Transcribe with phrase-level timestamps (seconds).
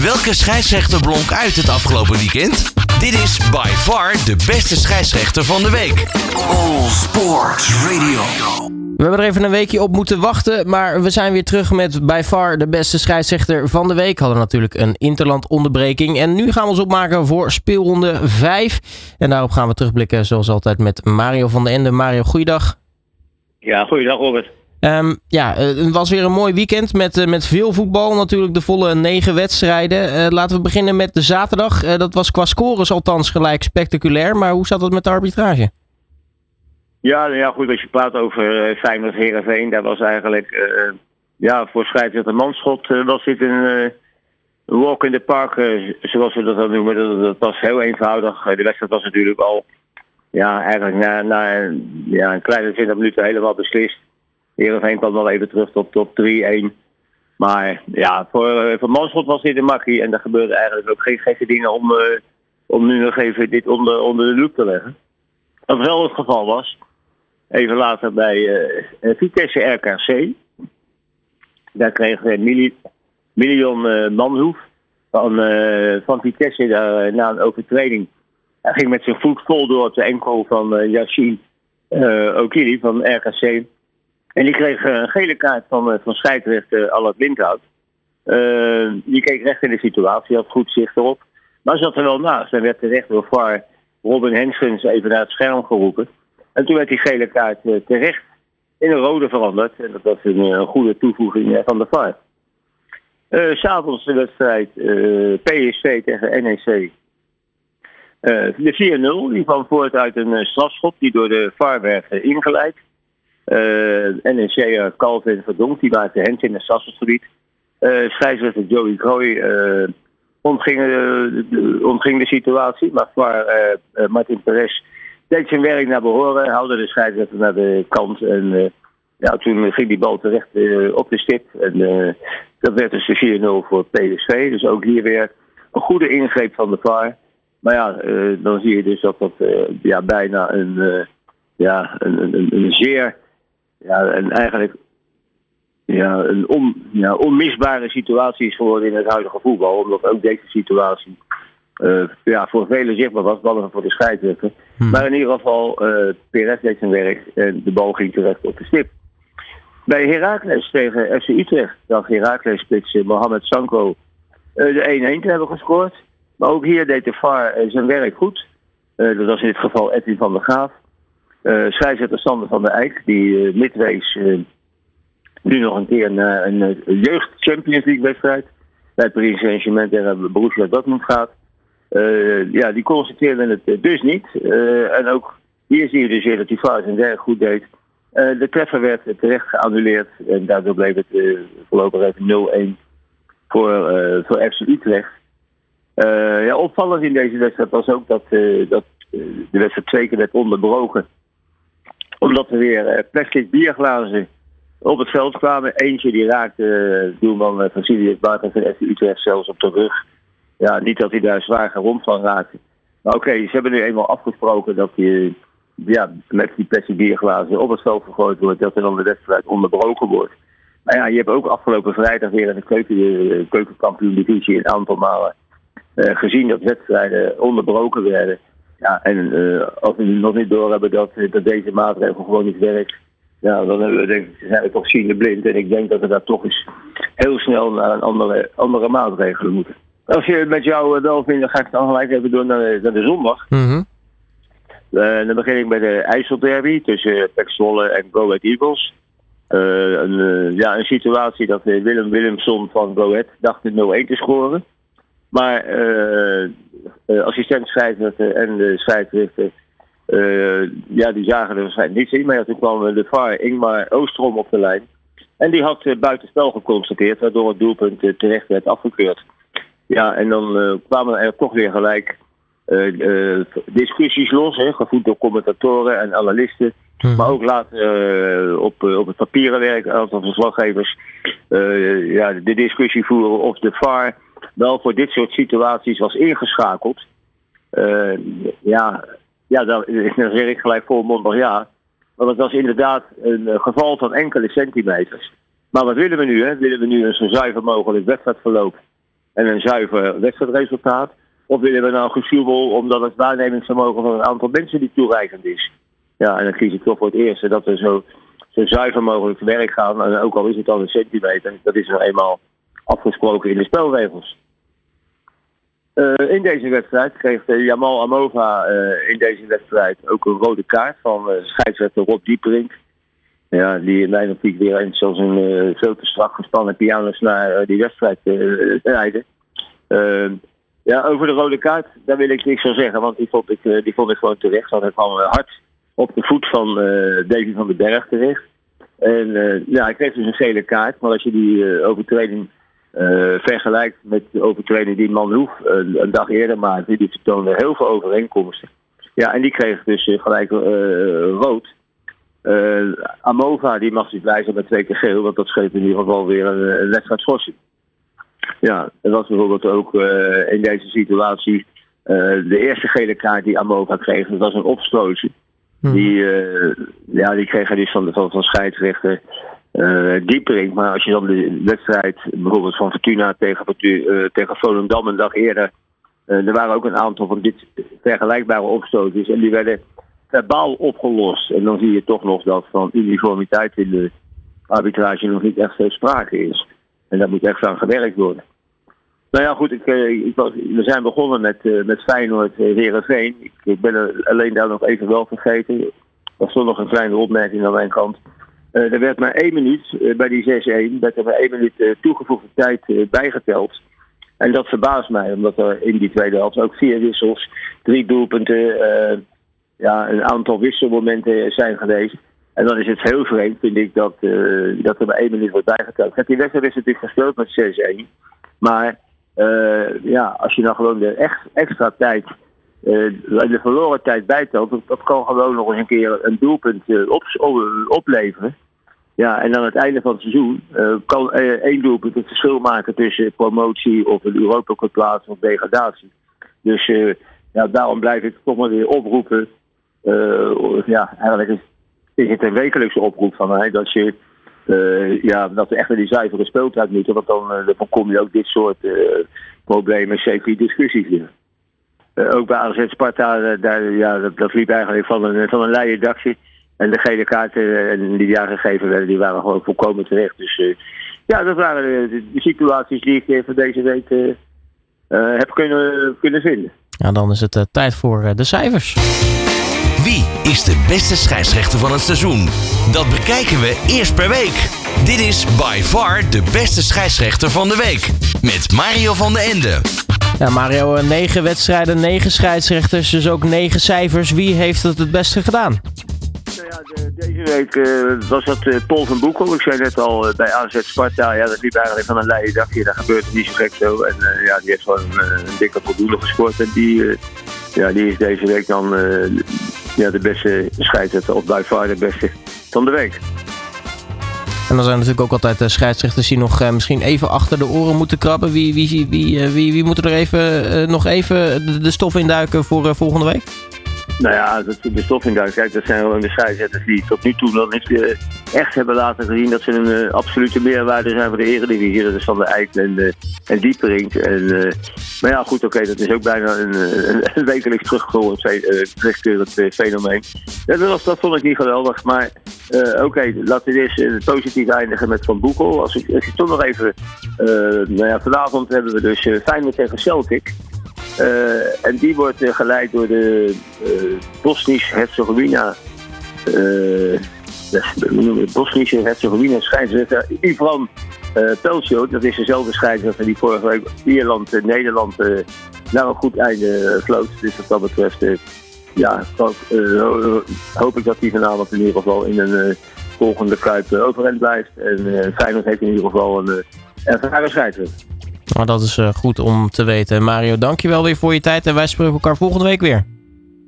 [0.00, 2.72] Welke scheidsrechter blonk uit het afgelopen weekend?
[3.00, 6.06] Dit is by far de beste scheidsrechter van de week.
[6.48, 8.20] All Sports Radio.
[8.96, 12.06] We hebben er even een weekje op moeten wachten, maar we zijn weer terug met
[12.06, 14.18] by far de beste scheidsrechter van de week.
[14.18, 19.14] Hadden natuurlijk een interlandonderbreking en nu gaan we ons opmaken voor speelronde 5.
[19.18, 21.90] En daarop gaan we terugblikken zoals altijd met Mario van den Ende.
[21.90, 22.78] Mario, goeiedag.
[23.58, 24.50] Ja, goeiedag Robert.
[24.84, 28.14] Um, ja, het was weer een mooi weekend met, uh, met veel voetbal.
[28.14, 30.08] Natuurlijk de volle negen wedstrijden.
[30.08, 31.84] Uh, laten we beginnen met de zaterdag.
[31.84, 34.36] Uh, dat was qua scores althans gelijk spectaculair.
[34.36, 35.70] Maar hoe zat het met de arbitrage?
[37.00, 40.70] Ja, ja goed, als je praat over uh, Feyenoord Heerenveen, daar was eigenlijk
[41.36, 43.92] ja, voor scheidsrechter Manschot was dit een
[44.64, 45.54] walk in the park,
[46.00, 47.20] zoals we dat dan noemen.
[47.22, 48.42] Dat, was heel eenvoudig.
[48.42, 49.64] de wedstrijd was natuurlijk al
[50.30, 51.70] ja, eigenlijk na, na
[52.04, 53.98] ja, een kleine 20 minuten helemaal beslist.
[54.54, 56.82] Heerenveen kwam wel even terug tot, tot 3-1.
[57.36, 60.02] Maar ja, voor, voor Manschot was dit een makkie.
[60.02, 62.18] En er gebeurde eigenlijk ook geen gekke dingen om, uh,
[62.66, 64.96] om nu nog even dit onder, onder de loep te leggen.
[65.64, 66.78] Wat wel het geval was,
[67.48, 68.36] even later bij
[69.00, 70.26] uh, Vitesse RKC.
[71.72, 72.68] Daar kreeg uh,
[73.32, 74.58] Million uh, Manhoef
[75.10, 75.34] van,
[76.04, 78.06] van Vitesse daar, na een overtreding.
[78.62, 81.40] Hij ging met zijn voet vol door op de enkel van uh, Yashin
[82.36, 83.64] Okili van RKC.
[84.32, 87.60] En die kreeg een gele kaart van, van scheidsrechter Allard Lindhout.
[88.24, 91.22] Uh, die keek recht in de situatie, had goed zicht erop.
[91.62, 93.64] Maar zat er wel naast en werd terecht door VAR
[94.02, 96.08] Robin Henschens even naar het scherm geroepen.
[96.52, 98.22] En toen werd die gele kaart terecht
[98.78, 99.72] in een rode veranderd.
[99.78, 102.16] En dat was een, een goede toevoeging van de VAR.
[103.30, 104.68] Uh, S'avonds de wedstrijd
[105.42, 106.90] PSV tegen NEC.
[108.56, 112.74] de 4-0 die kwam voort uit een strafschop die door de VAR werd ingeleid.
[113.46, 117.24] Uh, NEC Calvin Verdonk, die maakte Hens in het stadsgebied.
[117.80, 119.88] Uh, scheidsrechter Joey uh,
[120.40, 120.80] ontging,
[121.82, 122.92] ontging de situatie.
[122.92, 123.76] Maar waar
[124.08, 124.82] Martin Perez
[125.28, 128.22] deed zijn werk naar behoren, haalde de scheidsrechter naar de kant.
[128.22, 128.72] En
[129.16, 130.48] ja, toen ging die bal terecht
[130.94, 131.54] op de stip.
[131.60, 131.78] En
[132.60, 134.50] dat werd dus de 4-0 voor PSV.
[134.50, 135.32] Dus ook hier weer
[135.72, 137.16] een goede ingreep van de VAR.
[137.58, 137.92] Maar ja,
[138.36, 139.32] dan zie je dus dat dat
[139.82, 141.06] ja, bijna een,
[141.56, 143.20] ja, een, een zeer
[143.84, 144.74] ja, en eigenlijk
[145.84, 149.78] ja, een on, ja, onmisbare situatie is geworden in het huidige voetbal.
[149.78, 151.18] Omdat ook deze situatie
[151.82, 154.50] uh, ja, voor velen zichtbaar was, behalve voor de scheidsrechter.
[154.76, 154.90] Hmm.
[154.90, 158.64] Maar in ieder geval, uh, deed zijn werk en de bal ging terecht op de
[158.64, 158.90] stip.
[159.84, 163.94] Bij Heracles tegen FC Utrecht dacht Heracles spits Mohamed Sanko
[164.54, 165.94] uh, de 1-1 te hebben gescoord.
[166.36, 168.46] Maar ook hier deed de VAR zijn werk goed.
[168.96, 170.72] dat was in dit geval Edwin van der Graaf.
[171.42, 174.38] Uh, scheidsrechter Sander van der Eyck, die uh, midwees uh,
[175.42, 178.46] nu nog een keer een, een, een jeugd Champions League wedstrijd
[178.94, 181.30] bij Paris Saint-Germain tegen Borussia Dortmund gaat.
[182.52, 184.26] ja, die constateerde het dus niet.
[184.92, 187.64] en ook hier zie je dus weer dat die fout zijn werk goed deed.
[188.12, 191.06] de treffer werd terecht geannuleerd en daardoor bleef het
[191.68, 192.80] voorlopig even 0-1
[193.48, 193.70] voor,
[194.26, 195.12] voor FC Utrecht.
[196.44, 198.24] ja, opvallend in deze wedstrijd was ook dat,
[198.68, 201.06] dat de wedstrijd twee keer werd onderbroken
[202.22, 204.28] omdat er weer uh, plastic bierglazen
[204.78, 205.74] op het veld kwamen.
[205.74, 209.92] Eentje die raakte uh, doelman Vasilius Barton van FC Utrecht zelfs op de rug.
[210.56, 212.58] Ja, niet dat hij daar zwaar gewond van raakte.
[213.02, 215.34] Maar oké, ze hebben nu eenmaal afgesproken dat hij
[215.74, 218.60] ja, met die plastic bierglazen op het veld gegooid wordt.
[218.60, 220.32] Dat er dan de wedstrijd onderbroken wordt.
[220.82, 224.96] Maar ja, je hebt ook afgelopen vrijdag weer in de keuken, keukenkampioen divisie een aantal
[224.96, 225.34] malen
[225.94, 228.38] gezien dat wedstrijden onderbroken werden.
[228.82, 232.94] Ja, en uh, als we nog niet doorhebben dat, dat deze maatregel gewoon niet werkt,
[233.40, 235.46] ja, dan we, denk ik, zijn we toch ziende blind.
[235.46, 236.66] En ik denk dat we daar toch eens
[237.14, 239.74] heel snel naar een andere, andere maatregelen moeten.
[240.04, 242.80] Als je het met jou wel vindt, dan ga ik dan gelijk even door naar,
[242.82, 243.46] naar de zondag.
[243.48, 243.86] Mm -hmm.
[244.90, 248.94] uh, dan begin ik bij de IJsselderby tussen Pek Zwolle en Go Ahead Eagles.
[249.48, 254.64] een, ja, een situatie dat Willem Willemson van Go Ahead dacht 0-1 te scoren.
[255.32, 255.64] Maar
[257.06, 259.50] uh, assistent scheidsrechter en de scheidsrechter,
[260.06, 262.26] uh, ja, die zagen er waarschijnlijk niets in.
[262.26, 264.82] Maar ja, toen kwam de VAR Ingmar Oostrom op de lijn.
[265.36, 269.24] En die had buitenspel geconstateerd, waardoor het doelpunt terecht werd afgekeurd.
[269.86, 272.16] Ja, en dan kwamen er toch weer gelijk
[273.66, 276.72] discussies los, hè, gevoed door commentatoren en analisten.
[276.98, 277.16] Hmm.
[277.16, 280.98] Maar ook later op, op het papieren werk, een aantal verslaggevers,
[282.06, 284.16] ja, de discussie voeren of de VAR
[284.54, 287.00] wel voor dit soort situaties was ingeschakeld.
[287.72, 288.18] Uh,
[288.60, 289.04] ja,
[289.46, 289.84] ja, dan,
[290.16, 291.68] dan zeg ik gelijk volmondig ja.
[292.14, 295.32] Want het was inderdaad een geval van enkele centimeters.
[295.70, 296.44] Maar wat willen we nu?
[296.44, 296.56] Hè?
[296.56, 298.78] Willen we nu een zo zuiver mogelijk wedstrijdverloop
[299.34, 301.12] en een zuiver wedstrijdresultaat?
[301.46, 305.70] Of willen we nou gesjoebel omdat het waarnemingsvermogen van een aantal mensen die toereikend is?
[306.16, 308.04] Ja, en dan kies ik toch voor het eerste dat we zo,
[308.48, 310.02] zo zuiver mogelijk te werk gaan.
[310.02, 312.40] En ook al is het al een centimeter, dat is nou eenmaal
[312.84, 314.36] afgesproken in de spelregels.
[315.94, 320.62] Eh, in deze wedstrijd kreeg uh, Jamal Amova uh, in deze wedstrijd ook een rode
[320.62, 322.72] kaart van scheidsrechter Rob Dieperink.
[323.48, 327.66] Ja, die in mijn optiek weer eens zoals een veel te strak gespannen pianos naar
[327.66, 328.18] die wedstrijd
[328.82, 329.24] rijden.
[330.82, 333.58] ja, over de rode kaart, daar wil ik niks van zeggen, want die vond ik,
[333.62, 334.70] die vond ik gewoon terecht.
[334.70, 335.50] Want hij kwam hard
[335.94, 336.74] op de voet van
[337.26, 338.42] Davy van den Berg terecht.
[338.98, 339.32] En
[339.66, 342.48] ja, hij kreeg dus een gele kaart, maar als je die overtreding
[342.98, 347.74] uh, vergelijkt met de overtreding die Manhoef een, een dag eerder maakte, die vertoonde heel
[347.74, 348.68] veel overeenkomsten.
[349.14, 350.60] Ja, en die kreeg dus uh, gelijk uh,
[351.40, 351.68] rood.
[353.20, 355.98] Amova die mag zich blij zijn met twee keer geel, want dat scheelt in ieder
[355.98, 357.56] geval weer een, wedstrijd schorsing.
[358.60, 359.94] Ja, dat was bijvoorbeeld ook
[360.50, 361.66] in deze situatie
[362.04, 364.28] de eerste gele kaart die Amova kreeg.
[364.28, 365.30] Dat was een opstootje.
[365.80, 365.92] Hmm.
[365.92, 366.24] Die,
[367.06, 369.20] ja, die kreeg hij dus van, van, van scheidsrechter
[369.72, 370.74] uh, diepering.
[370.74, 375.34] Maar als je dan de wedstrijd bijvoorbeeld van Fortuna tegen, uh, tegen Volendam een dag
[375.34, 375.70] eerder.
[376.26, 377.54] Uh, er waren ook een aantal van dit
[378.02, 379.28] vergelijkbare opstootjes.
[379.28, 379.80] En die werden
[380.28, 381.50] verbaal opgelost.
[381.50, 384.10] En dan zie je toch nog dat van uniformiteit in de
[384.66, 386.66] arbitrage nog niet echt veel sprake is.
[387.08, 388.44] En daar moet echt aan gewerkt worden.
[389.30, 393.36] Nou ja, goed, ik, ik, we zijn begonnen met, met Feyenoord Herenveen.
[393.40, 395.80] Ik, ik ben alleen daar nog even wel vergeten.
[395.80, 395.90] Er
[396.36, 398.16] was nog een kleine opmerking aan mijn kant.
[398.72, 400.42] Uh, er werd maar één minuut uh, bij die
[400.96, 403.80] 6-1, werd er maar één minuut uh, toegevoegde tijd bijgeteld.
[404.36, 407.50] En dat verbaast mij, omdat er in die tweede helft ook vier wissels,
[407.82, 408.76] drie doelpunten,
[409.76, 412.14] ja, een aantal wisselmomenten zijn geweest.
[412.54, 414.14] En dan is het heel vreemd, vind ik, dat,
[414.82, 416.14] dat er maar één minuut wordt bijgeteld.
[416.14, 418.06] Kijk, die wedstrijd is natuurlijk gespeeld met 6-1.
[418.58, 418.98] Maar
[420.02, 422.24] ja, als je dan gewoon de echt, extra tijd
[422.82, 427.24] de verloren tijd bijtelt, dat, kan gewoon nog eens een keer een doelpunt op,
[427.88, 428.56] opleveren.
[429.14, 432.58] Ja, en aan het einde van het seizoen uh, kan uh, één doelpunt het verschil
[432.58, 436.12] maken tussen promotie of een Europa Cup plaats of degradatie.
[436.60, 436.86] Dus
[437.52, 439.48] ja, daarom blijf ik toch maar weer oproepen.
[440.86, 441.60] ja, eigenlijk
[442.14, 444.14] is, het een wekelijkse oproep van mij dat je
[445.22, 447.14] ja, dat we echt naar die zuivere speeltijd moeten.
[447.14, 448.76] Want dan, dan voorkom je ook dit soort
[449.64, 451.30] problemen, zeker discussies weer.
[452.14, 456.00] Ook bij AZ Sparta, daar, ja, dat, dat liep eigenlijk van een, van een leien
[456.00, 456.36] dakje.
[456.76, 460.34] En de gele kaarten eh, die daar gegeven werden, die waren gewoon volkomen terecht.
[460.36, 460.74] Dus uh,
[461.26, 464.34] ja, dat waren de, de, situaties die ik uh, voor deze week uh,
[465.38, 466.72] heb kunnen, kunnen vinden.
[466.88, 468.94] Ja, dan is het tijd voor de cijfers.
[470.04, 472.46] Wie is de beste scheidsrechter van het seizoen?
[472.92, 474.56] Dat bekijken we eerst per week.
[475.04, 478.10] Dit is by far de beste scheidsrechter van de week.
[478.42, 480.01] Met Mario van den Ende.
[480.42, 484.30] Ja, Mario, negen wedstrijden, negen scheidsrechters, dus ook negen cijfers.
[484.30, 485.80] Wie heeft het het beste gedaan?
[487.14, 489.54] deze week uh, was dat uh, Paul van Boekel.
[489.54, 491.32] Ik zei net al bij AZ Sparta.
[491.32, 492.84] Ja, dat liep eigenlijk van een leien dakje.
[492.84, 494.02] Daar gebeurt het niet zo gek zo.
[494.02, 496.60] En ja, die heeft gewoon een, dikke voldoende gescoord.
[496.60, 497.18] En die,
[497.74, 498.88] ja, die is deze week dan
[499.96, 501.34] ja, de beste scheidsrechter.
[501.34, 502.30] Of bij far de beste
[502.70, 503.18] van de week.
[504.72, 508.18] En dan zijn natuurlijk ook altijd scheidsrechters die nog misschien even achter de oren moeten
[508.18, 508.52] krabben.
[508.52, 513.26] Wie, wie, wie, wie, wie, moeten er even, nog even de stof induiken voor volgende
[513.26, 513.42] week?
[514.18, 517.72] Nou ja, dat, de stoffingduik, kijk, dat zijn de scheidsrechters die tot nu toe nog
[517.72, 518.16] niet
[518.52, 522.02] echt hebben laten zien dat ze een absolute meerwaarde zijn voor de eredivisie.
[522.02, 523.12] Dat is van de Eik en, uh,
[523.46, 524.14] en Dieperink.
[524.14, 524.74] En,
[525.20, 526.74] maar ja, goed, oké, dat is ook bijna een,
[527.08, 527.88] een, een wekelijks
[528.94, 530.22] terugkerend fenomeen.
[530.66, 532.30] Ja, dat, dat vond ik niet geweldig, maar
[533.02, 535.80] oké, laten we eerst positief eindigen met Van Boekel.
[535.80, 536.94] Als ik, als toch nog even,
[537.88, 540.54] nou ja, vanavond hebben we dus Feyenoord tegen Celtic.
[541.20, 543.90] Uh, en die wordt uh, geleid door de uh,
[544.42, 545.74] Bosnisch-Herzegovina.
[548.52, 550.88] Bosnische-Herzegovina scheidsrechter Ivan
[551.62, 552.06] Pelcio.
[552.06, 555.16] Dat is dezelfde scheidsrechter die vorige week Ierland Nederland
[555.92, 557.28] naar een goed einde vloot.
[557.40, 558.40] Dus wat dat betreft,
[558.94, 559.22] ja,
[560.74, 562.76] hoop ik dat hij vanavond in ieder geval in een
[563.16, 564.70] volgende kuip overeind blijft.
[564.76, 566.64] En Feyenoord heeft in ieder geval een
[567.04, 568.06] ervaren scheidsrechter.
[568.56, 570.22] Maar dat is uh, goed om te weten.
[570.22, 573.06] Mario, dankjewel weer voor je tijd en wij spreken elkaar volgende week weer.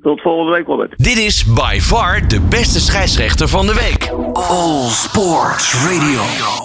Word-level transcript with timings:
Tot 0.01 0.21
volgende 0.21 0.51
week, 0.51 0.67
Robert. 0.67 0.93
Dit 0.97 1.17
is 1.17 1.45
by 1.45 1.77
far 1.81 2.27
de 2.27 2.39
beste 2.49 2.79
scheidsrechter 2.79 3.47
van 3.47 3.65
de 3.65 3.73
week. 3.73 4.11
All 4.33 4.89
Sports 4.89 5.73
Radio. 5.73 6.63